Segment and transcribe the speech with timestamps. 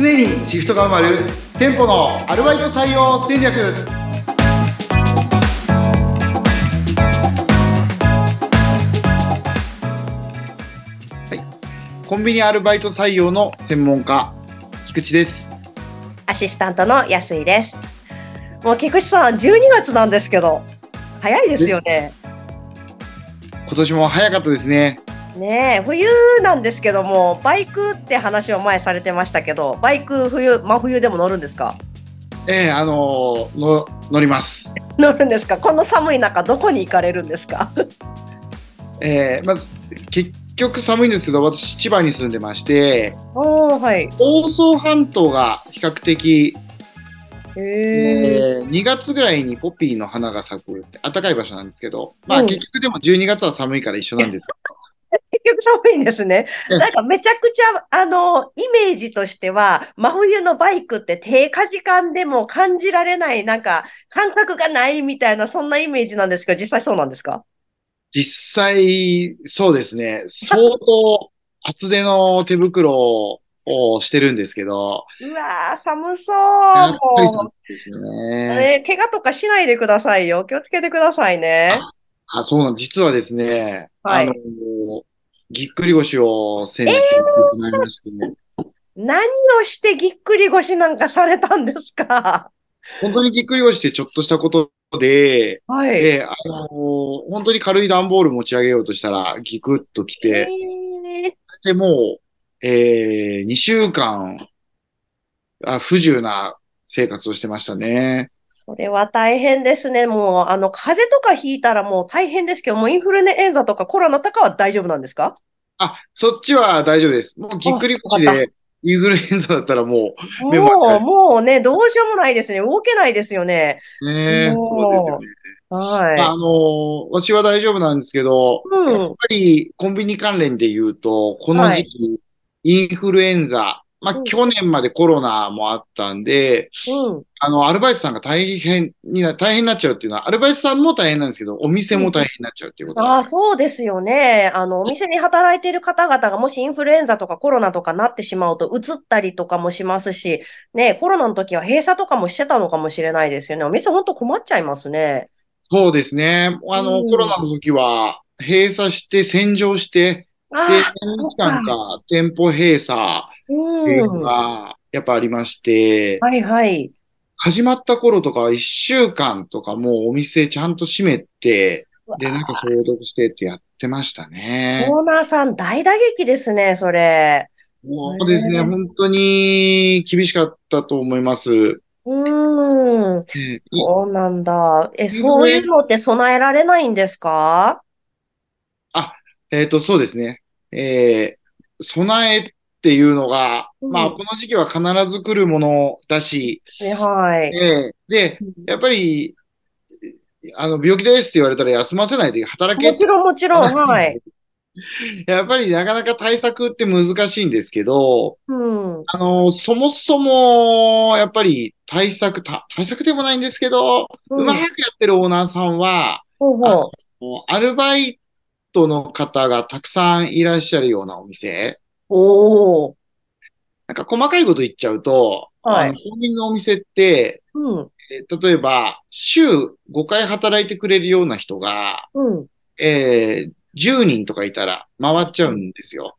[0.00, 1.26] 常にシフトが埋まる
[1.58, 3.56] 店舗のアルバイト採用戦略
[11.28, 14.32] はいコンビニアルバイト採用の専門家
[14.86, 15.48] 菊池です
[16.26, 17.74] アシスタントの安井です。
[18.62, 20.60] もう菊池さん、12月なんですけど、
[21.20, 22.12] 早いですよね。
[23.66, 25.00] 今年も早かったですね
[25.38, 26.06] ねえ、冬
[26.42, 31.76] なんですけども、バイクって話を前されてましたけど、バイク冬、真冬でも乗るんですか？
[32.48, 34.72] ええあのーの乗ります。
[34.98, 35.58] 乗るんですか？
[35.58, 37.70] この寒い中、どこに行かれるんですか？
[39.00, 39.62] ええまず
[40.10, 44.08] 結局寒いんですけど私千葉に住んでましておー、はい。
[44.18, 46.56] 房総半島が比較的
[47.56, 48.60] へえ。
[48.60, 52.46] えー2月ぐらいにポピーの花が咲くって暖かい場所なんですけど、まあうん。
[52.46, 54.46] 結局でも12月は寒いから一緒なんです
[55.30, 56.46] 結局寒いんですね。
[56.70, 67.44] うんなんかめちゃくちゃ、あの、イメージとしては、真冬のバイクって低下時間でも感じられない、なんか感覚がないみたいな、そんなイメージなんですけど、実際そうなんですか？
[68.12, 71.30] 実際、そうですね、相当
[71.62, 76.36] 厚手の手袋をしてるんですけど、うわー、寒そう。
[76.36, 78.80] やっぱりも寒いですう、ね。
[78.80, 80.46] ね、怪我とかしないでくださいよ。
[80.46, 81.78] 気をつけてくださいね。
[82.28, 84.34] あ、そうなん、実はですね、はいあの、
[85.50, 87.06] ぎっくり腰を先日やって
[87.56, 88.10] しまいまして、
[88.96, 89.26] 何
[89.60, 92.50] をしてぎっくり腰なんかされたんですか？
[93.00, 96.02] 本当にぎっくり腰ってちょっとしたことで、はい。
[96.02, 96.68] で、あの
[97.30, 101.32] 本当に軽い段ボール持ち上げようとしたら、ギクッときえて、ー
[101.64, 102.18] で、も
[102.62, 104.48] う、えー、2週間、
[105.64, 108.30] あ不自由な生活をしてましたね。
[108.60, 110.08] それは大変ですね。
[110.08, 115.36] もう、あの、風邪とかひいたらもう大変ですけど、もうインフルエンザとかコロナとかは大丈夫なんですか？
[115.78, 117.40] あ、そっちは大丈夫です。
[117.40, 118.50] もうぎっくり腰で、
[118.82, 122.58] インフルエンザだったらもも目もう、いもうね、どうしようもないですね。
[122.58, 123.80] 動けないですよね。
[124.02, 125.26] う、ね、もうそうですよね。
[125.70, 128.74] あはの、私は大丈夫なんですけど、い。
[128.74, 129.00] うん。
[129.02, 132.20] やっぱりコンビニ関連で言うと、この時期、
[132.64, 137.22] インフルエンザ、まあ、うん去年までコロナもあったんで、うん。
[137.40, 144.50] あの、アルバイトさんが大変にな、大変になっちゃうっていうのは、アルバイトさんも大変なんですけど、お店も大変になっちゃうっていうことああ、そうですよね。
[144.54, 150.42] あの、お店に働いている方々がもしインフルエンザとかコロナとかなってしまうと、移ったりとかもしますし、
[150.74, 153.64] ね、コロナの時は閉鎖とかもしてたのかもしれないですよね。
[153.64, 155.28] お店本当困っちゃいますね。
[155.70, 156.58] そうですね。
[156.70, 161.64] あの、うんコロナの時は、閉鎖して、洗浄して、あで、あ、何日間か。
[161.64, 164.22] か店舗閉鎖っていうのうん。
[164.22, 166.90] が、やっぱありまして、はいはい。
[167.36, 171.86] 始まった頃とかは一週間とかもうお店ちゃんと閉めて、
[172.18, 174.88] で、なんか消毒してってやってましたね。
[174.90, 177.48] オーナーさん大打撃ですね、それ。
[177.84, 178.58] そうですね。
[178.58, 181.50] ね本当に厳しかったと思います。
[181.52, 183.24] うーん。
[183.72, 184.90] そうなんだ。
[184.96, 187.82] え、そういうのって備えられないんですか？
[189.50, 190.42] えっと、そうですね。
[190.72, 191.38] えー
[191.80, 192.50] 備えっ
[192.82, 197.54] ていうのが、うんまあ、この時期は必ず来るものだし、ねはい。
[197.56, 199.36] えーで、やっぱり、
[200.56, 204.20] あの、病気ですって言われたら休ませないで働けもちろんもちろん、はい。
[205.26, 209.02] やっぱりなかなか対策って難しいんですけど、うん。
[209.06, 214.64] あの、そもそも、やっぱり対策、た対策でもないんですけど、うまくや
[214.94, 216.90] ってるオーナーさんは、ほうほ
[217.40, 218.20] うアルバイ
[218.72, 222.94] トの方がたくさんいらっしゃるようなお店、おー。
[223.86, 227.90] なんか細かいこと言っちゃうと、はいあのコンビニのお店って、うん。
[228.10, 229.42] えー例えば、週
[229.90, 232.46] 5回働いてくれるような人が、うん。
[232.78, 236.16] えー10人とかいたら回っちゃうんですよ。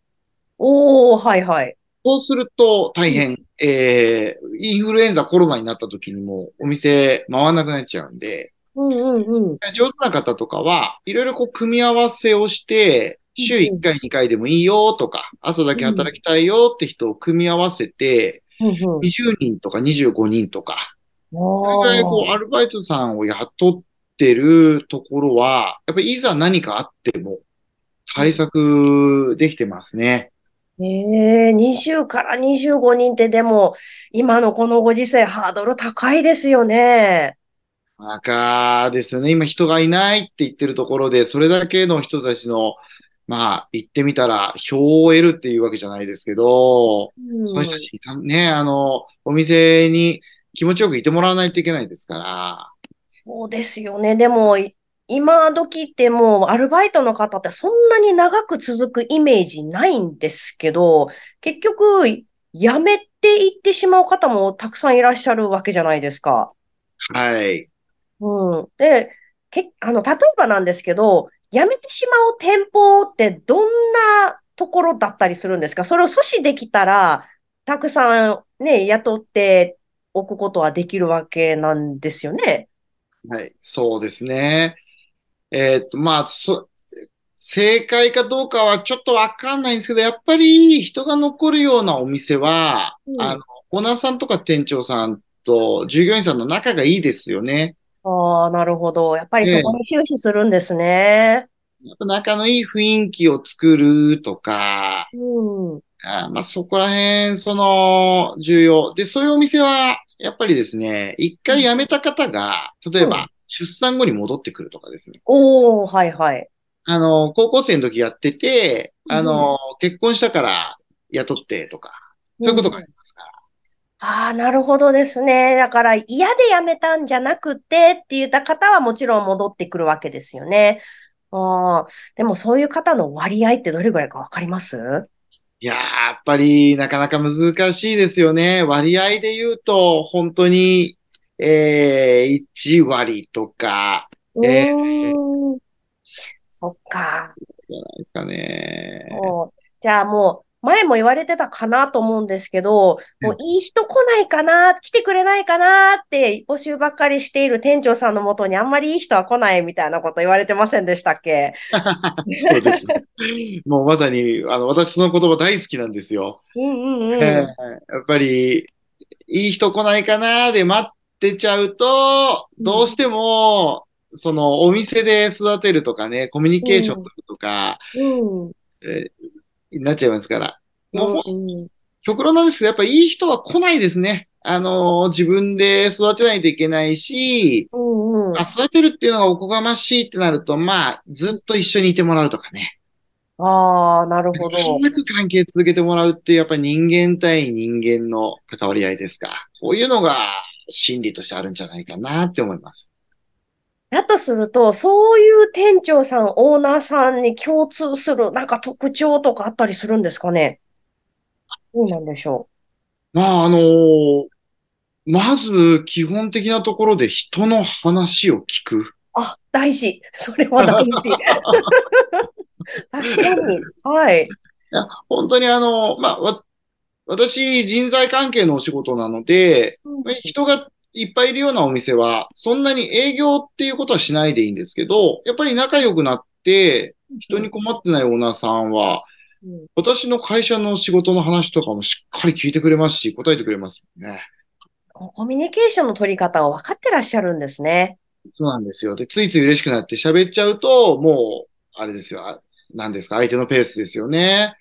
[0.58, 1.76] おー、はいはい。
[2.06, 9.58] そうすると大変、えーインフルエンザ、コロナになった時にもお店回らなくなっちゃうんで、うんうんうん。
[9.74, 19.00] 上手な方とかは、いろいろこう組み合わせをして、週うん1回、2回でもいいよとか、朝だけ働きたいよって人を組み合わせて、うんうん。
[19.00, 20.96] 20人とか25人とか、
[21.32, 22.32] それおぐらいこう、ー。
[22.32, 23.82] アルバイトさんを雇っ
[24.18, 27.40] てるところは、やっぱりいざ何かあっても、
[28.14, 30.32] 対策できてますね。
[30.82, 33.76] ええ20から25人ってでも、
[34.12, 37.36] 今のこのご時世ハードル高いですよね。
[38.00, 39.32] なかなかですね。
[39.32, 42.76] 今人がいないって言ってるところで、それだけの人たちの、
[43.28, 50.22] まあ、言ってみたら、票を得るっていうわけじゃないですけど、うんその人たちにたね、あの、お店に
[50.54, 52.72] 気持ちよくいてもらわないといけないですから、
[53.10, 54.16] そうですよね。
[54.16, 54.76] でも、い
[55.08, 61.10] 今時ってもうアルバイトの方ってそんなに長く続くイメージないんですけど、
[61.42, 62.08] 結局、
[62.54, 66.52] 辞めていってしまう方もたくさんいらっしゃるわけじゃないですか。
[67.14, 67.70] はい。
[68.20, 68.68] うん。
[68.78, 69.12] で、
[69.52, 73.92] け、あの、例えばなんですけど、辞めてしまう店舗ってどん
[74.26, 75.84] なところだったりするんですか？
[75.84, 77.28] それを阻止できたら、
[77.66, 79.78] たくさんね、雇って
[80.14, 82.68] おくことはできるわけなんですよね。
[83.28, 83.54] はい。
[83.62, 84.76] そうですね。
[85.52, 86.70] えーっと、まあ、そ、
[87.38, 93.22] 正解かどうかはちょっとわかんないんですけど、やっぱり人が残るようなお店は、うん。
[93.22, 93.42] あの、
[93.72, 97.76] オーナーさんとか店長さんと従業員さんの仲がいいですよね。
[98.04, 99.16] ああ、なるほど。
[99.18, 101.50] やっぱりそこで、に終始するんですね。
[101.82, 105.82] やっぱ仲のいい雰囲気を作るとか、うん。
[106.04, 108.94] あ、まあ、そこら辺、その、重要。
[108.94, 111.60] で、そういうお店は、やっぱりですね、一うん。
[111.60, 115.22] 回辞めた方が、例えうんば、出産後に戻ってくるとかですね。
[115.26, 116.50] おー、はいはい。
[116.86, 119.54] あの、高校生の時やってて、あうんうん。
[119.54, 120.78] の、結婚したから
[121.12, 121.92] 雇ってとか、
[122.40, 122.88] そういうことがあり。
[122.96, 123.39] ますから。
[124.02, 125.56] ああ、なるほどですね。
[125.58, 130.82] だから嫌で辞めたんじゃなくてって言った方はもちろん戻ってくるわけですよね。
[131.32, 135.10] ああ、でもそういう方の割合ってどれぐらいかわかります？
[135.62, 138.64] いやー、やっぱり、なかなか難しいですよね。
[138.64, 140.98] 割合で言うと、本当に、
[141.38, 145.60] えー、1割とか、うえーん、
[146.52, 147.36] そっか。
[147.38, 149.06] ー、じゃないですかね。
[149.82, 161.54] じゃあもう、前も言われてたかなと思うんですけど、もういい人来ないかな、来てくれないかなって募集ばっかりしている店長さんのもとにあんまりいい人は来ないみたいなこと言われてませんでしたっけ？
[162.52, 163.04] そうですね。
[163.66, 166.42] もうまさに、あの、私その言葉大好きなんですよ。
[166.56, 167.20] うんえーうんうん。
[167.20, 167.48] やっ
[168.08, 168.66] ぱり、
[169.28, 173.86] いい人来ないかなで待ってちゃうと、どうしても、
[174.16, 178.52] そのお店で育てるとかね、コミュニケーションうん、とか、うん、うん、
[178.84, 179.12] えー
[179.72, 180.60] なっちゃいますから。
[180.94, 181.70] もう
[182.02, 184.30] 極論なんですけど、やっぱいい人は来ないですね。
[184.42, 191.42] あのー自分で育てないといけないし、うん、うあ、育てるっていうのがおこがましいってなると、まあ、ずっん。
[191.46, 192.80] と一緒にいてもらうとかね。
[193.38, 194.80] ああ、なるほど。
[194.80, 199.48] 長く関係続けてもらうっていう、やっぱり人間対人間の関わり合いですか。
[199.62, 200.32] こういうのが
[200.70, 202.92] 心理としてあるんじゃないかなって思います。
[203.90, 210.62] だとすると、そういう店長さん、オーナーさんに共通する、なんか特徴とかあったりするんですかね？
[211.74, 212.48] どうなんでしょ
[213.14, 214.28] まあ、あのー
[215.06, 218.78] まず基本的なところで人の話を聞く。
[218.82, 218.84] う。
[219.14, 220.00] あ、大事。
[220.20, 221.10] それは大事。
[222.92, 223.62] 確かに。
[223.84, 224.26] はい。
[224.26, 224.30] い
[224.70, 226.44] や、本当にあの、まあ、わ
[227.08, 239.04] 私、人材関係のお仕事なので、うん人がいっぱいいるようなお店は、そんなに営業っていうことはしないでいいんですけど、やっぱり仲良くなって、人にうん困ってないオーナーさんは、
[239.44, 244.22] うん私の会社の仕事の話とかもしっかり聞いてくれますし、答えてくれますね。
[244.92, 247.98] コミュニケーションの取り方を分かってらっしゃるんですね。
[248.32, 248.98] そうなんですよ。
[248.98, 252.28] で、ついつい嬉しくなって喋っちゃうと、もう、あれですよ。
[252.28, 252.42] あ
[252.76, 253.16] 何ですか？
[253.16, 254.56] 相手のペースですよね。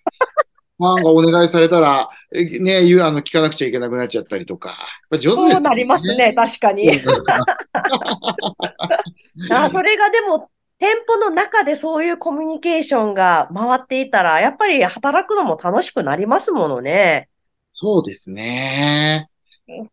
[0.79, 4.77] なんかお願いされたら、えね、言う、あの、聞かなくちゃいけなくなっちゃったりとか。
[5.11, 6.17] 上手ですよそうなりますね。
[6.17, 6.33] ね。
[6.35, 6.89] 確かに。
[9.51, 17.29] あ、それがでも、店舗の中でそういうコミュニケーションが回っていたら、やっぱり働くのも楽しくなりますものね。
[17.73, 19.29] そうですね。
[19.67, 19.87] やっ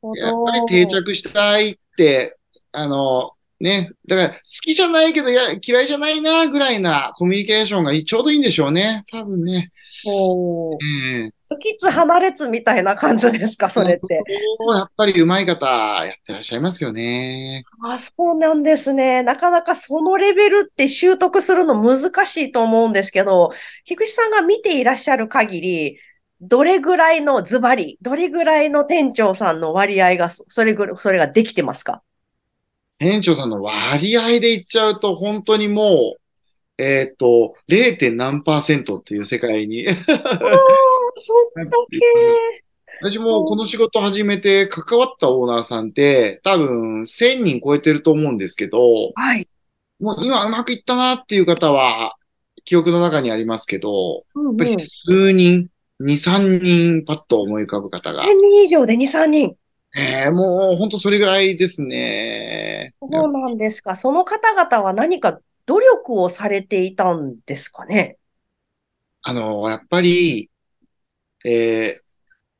[0.46, 1.04] ぱり定ど。
[1.04, 2.38] 着したいって、
[2.72, 9.06] あの、ね、だから好きじゃないけど、いや、嫌いじゃないな、ぐらいなコミュニケーションがいちょうどいいんでしょうね。
[9.10, 9.72] 多分ね。
[10.08, 10.78] おー。
[10.84, 14.24] ええ不吉離れつみたいな感じですか、そそれって。
[14.58, 15.68] こやっぱり上手い方
[16.04, 17.64] やってらっしゃいますよね。
[17.84, 19.22] あ、そうなんですね。
[19.22, 23.52] なかなかそのレベルって習得するの難しいと思うんですけど、
[23.86, 26.00] 菊池さんが見ていらっしゃる限り、
[26.42, 32.02] どれぐらいのズバリ、どれぐらいの店長さんの割合が、そそれぐらい、それができてますか？
[32.98, 37.98] 店長さんの割合で言っちゃうと、本当にもう、えっと、0.
[37.98, 42.66] 点何パーセントっていう世界に そっだていくけ。
[43.02, 49.48] 私もこの仕事始めて関わったオーナーさんって多分1000人超えてると思うんですけど、はい。
[50.00, 52.16] もう今うまくいったなっていう方は
[52.64, 54.88] 記憶の中にありますけど、やっぱりうんうん。
[54.88, 55.70] 数人、
[56.02, 59.56] 2、3人パッと思い浮かぶ方が、1000人以上で2、3人。
[59.98, 62.94] えー、もう本当それぐらいですね。
[63.00, 63.96] そうなんですか。
[63.96, 68.18] その方々は何か努力をされていたんですかね？
[69.22, 70.50] あの、やっぱり、
[71.46, 72.06] えー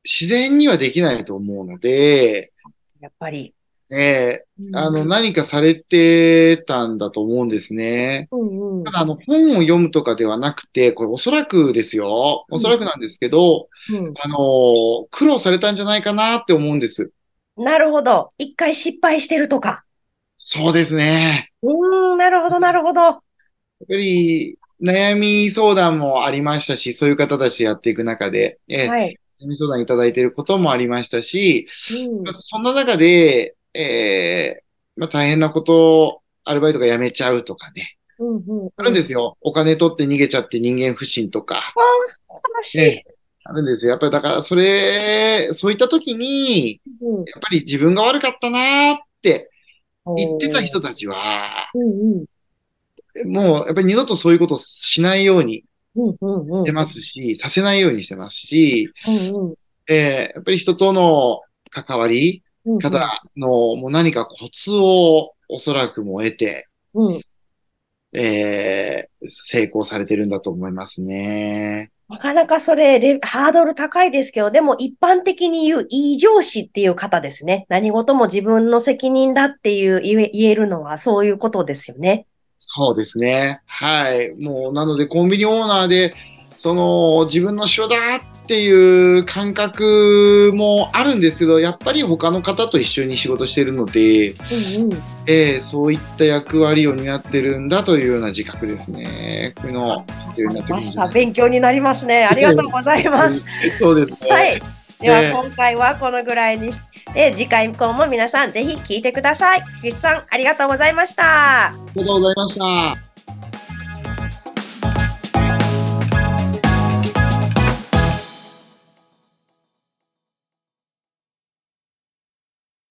[0.08, 2.52] 自然にはできないと思うので、
[3.00, 3.54] やっぱり。
[3.92, 8.28] えうんーあの、何かされてたんだと思うんですね。
[8.30, 12.46] うんうんただ、あの、本を読むとかではなくて、これおそらくですよ。
[12.52, 17.10] おそらくなんですけど、うんあの、苦労されたんじゃないかなって思うんです。
[17.56, 18.32] なるほど。
[18.38, 19.84] 一回失敗してるとか。
[20.36, 21.50] そうですね。
[21.62, 23.00] うーん、なるほど、なるほど。
[23.00, 23.20] やっ
[23.88, 29.18] ぱり、悩み相談もありましたし、そういう方たちやっていく中で、えーはい。
[29.42, 31.66] 悩み相談いただいていることもありましたし、
[32.08, 37.96] うんまあそんな中で、えーまあ、大変なこと、アルバイトが辞めちゃうとかね。
[38.18, 39.36] うんうんあるんですよ。
[39.40, 41.74] お金取って逃げちゃって人間不信とか。
[42.28, 42.78] 悲しい。
[42.78, 43.04] ね
[43.48, 43.90] あるんですよ。
[43.90, 47.16] やっぱりだから、それ、そういった時に、うん。
[47.18, 49.50] やっぱり自分が悪かったなーって
[50.16, 53.32] 言ってた人たちは、うんうん。
[53.32, 56.64] もうやっぱり二度とそういうことしないようにうんうんうん。
[56.64, 58.90] してますし、させないようにしてますし、
[59.32, 59.54] うんうん。
[59.88, 67.20] えーやっぱり人との関わりうん方のもう何かコツをおそらくも得て、うん。
[68.12, 71.90] えー成功されてるんだと思いますね。
[72.08, 77.66] なかなかそれ、ハードル高いですけど、でも一般的に言う異上司っていう方ですね。
[77.68, 82.26] 何事も自分の責任だっていう言え言えるのはそういうことですよね。
[82.58, 83.60] そうですね。
[83.66, 84.34] はい。
[84.36, 86.14] もう、なので、コンビニオーナーで、
[86.56, 94.34] その、自分の仕事だっていう感覚もあるんですけど、やっぱり他の方と一緒に仕事してるので、う
[94.80, 95.02] んうん。
[95.26, 99.54] えーそういった役割を担ってるんだというような自覚ですね。
[99.56, 100.04] こういうの
[101.12, 102.24] 勉強になりますね。
[102.24, 103.44] ありがとうございます。
[103.80, 104.30] そうですね。
[104.30, 104.62] はい。
[105.00, 106.78] では、ええ今回はこのぐらいにし
[107.12, 109.64] て、次回以降も皆さんぜひ聞いてください。
[109.80, 111.68] 菊池さん、ありがとうございました。
[111.68, 113.15] ありがとうございました。